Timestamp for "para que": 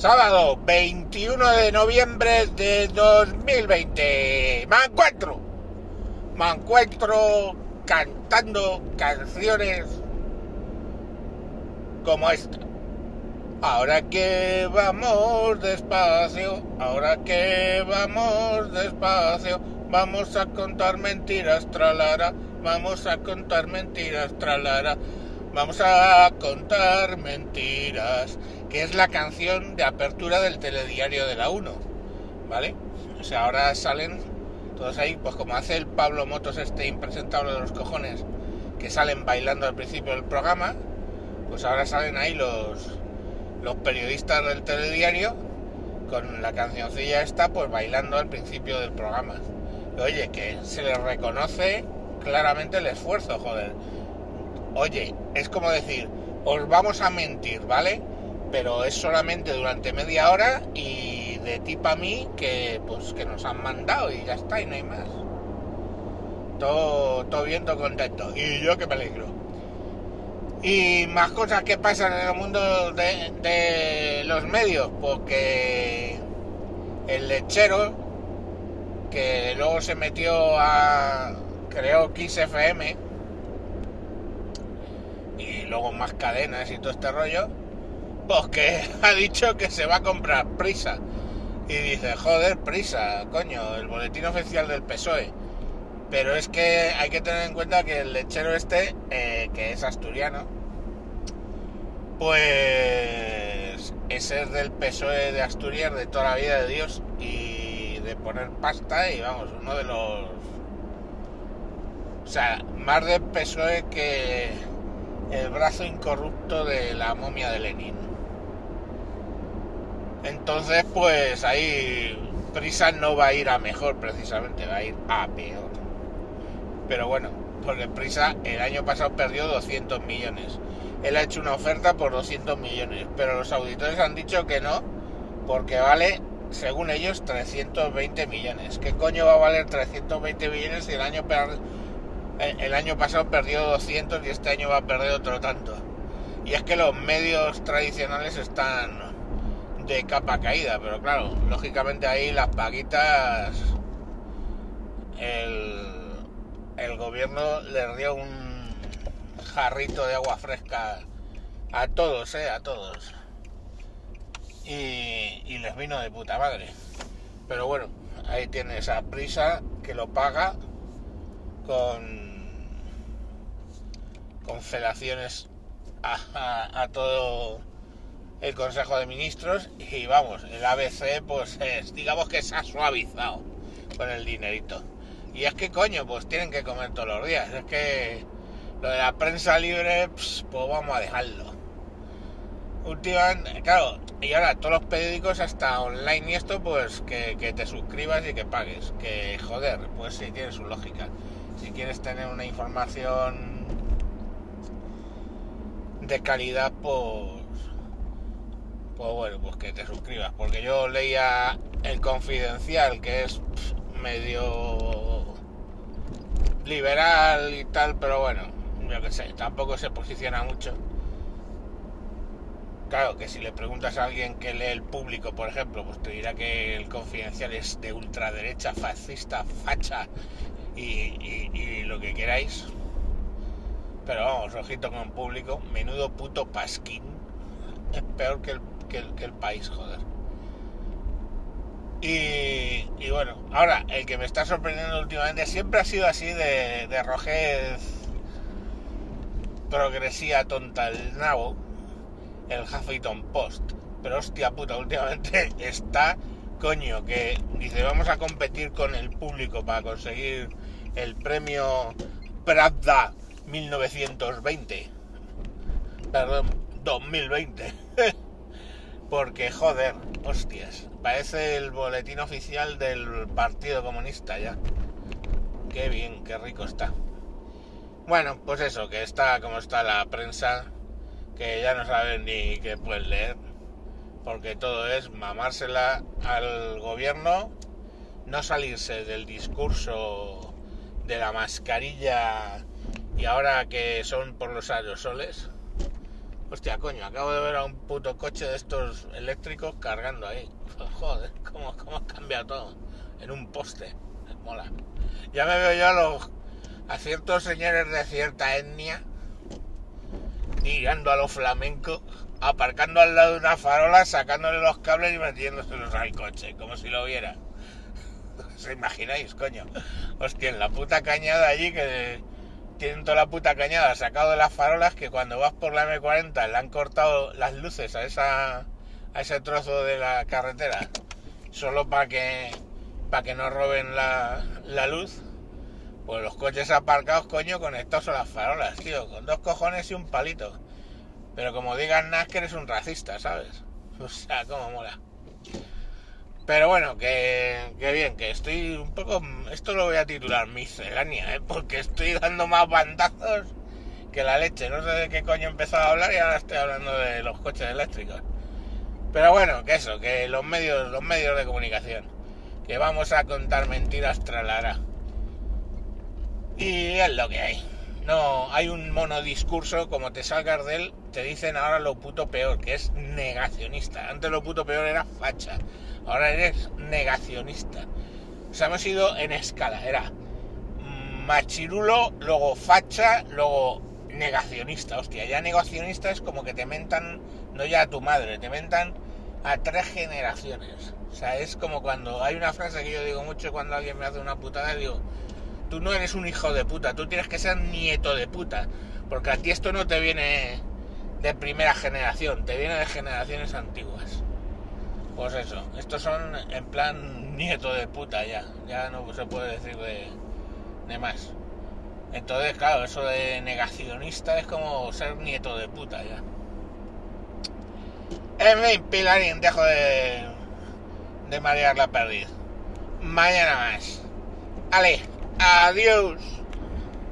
331.90-332.50, 333.10-333.34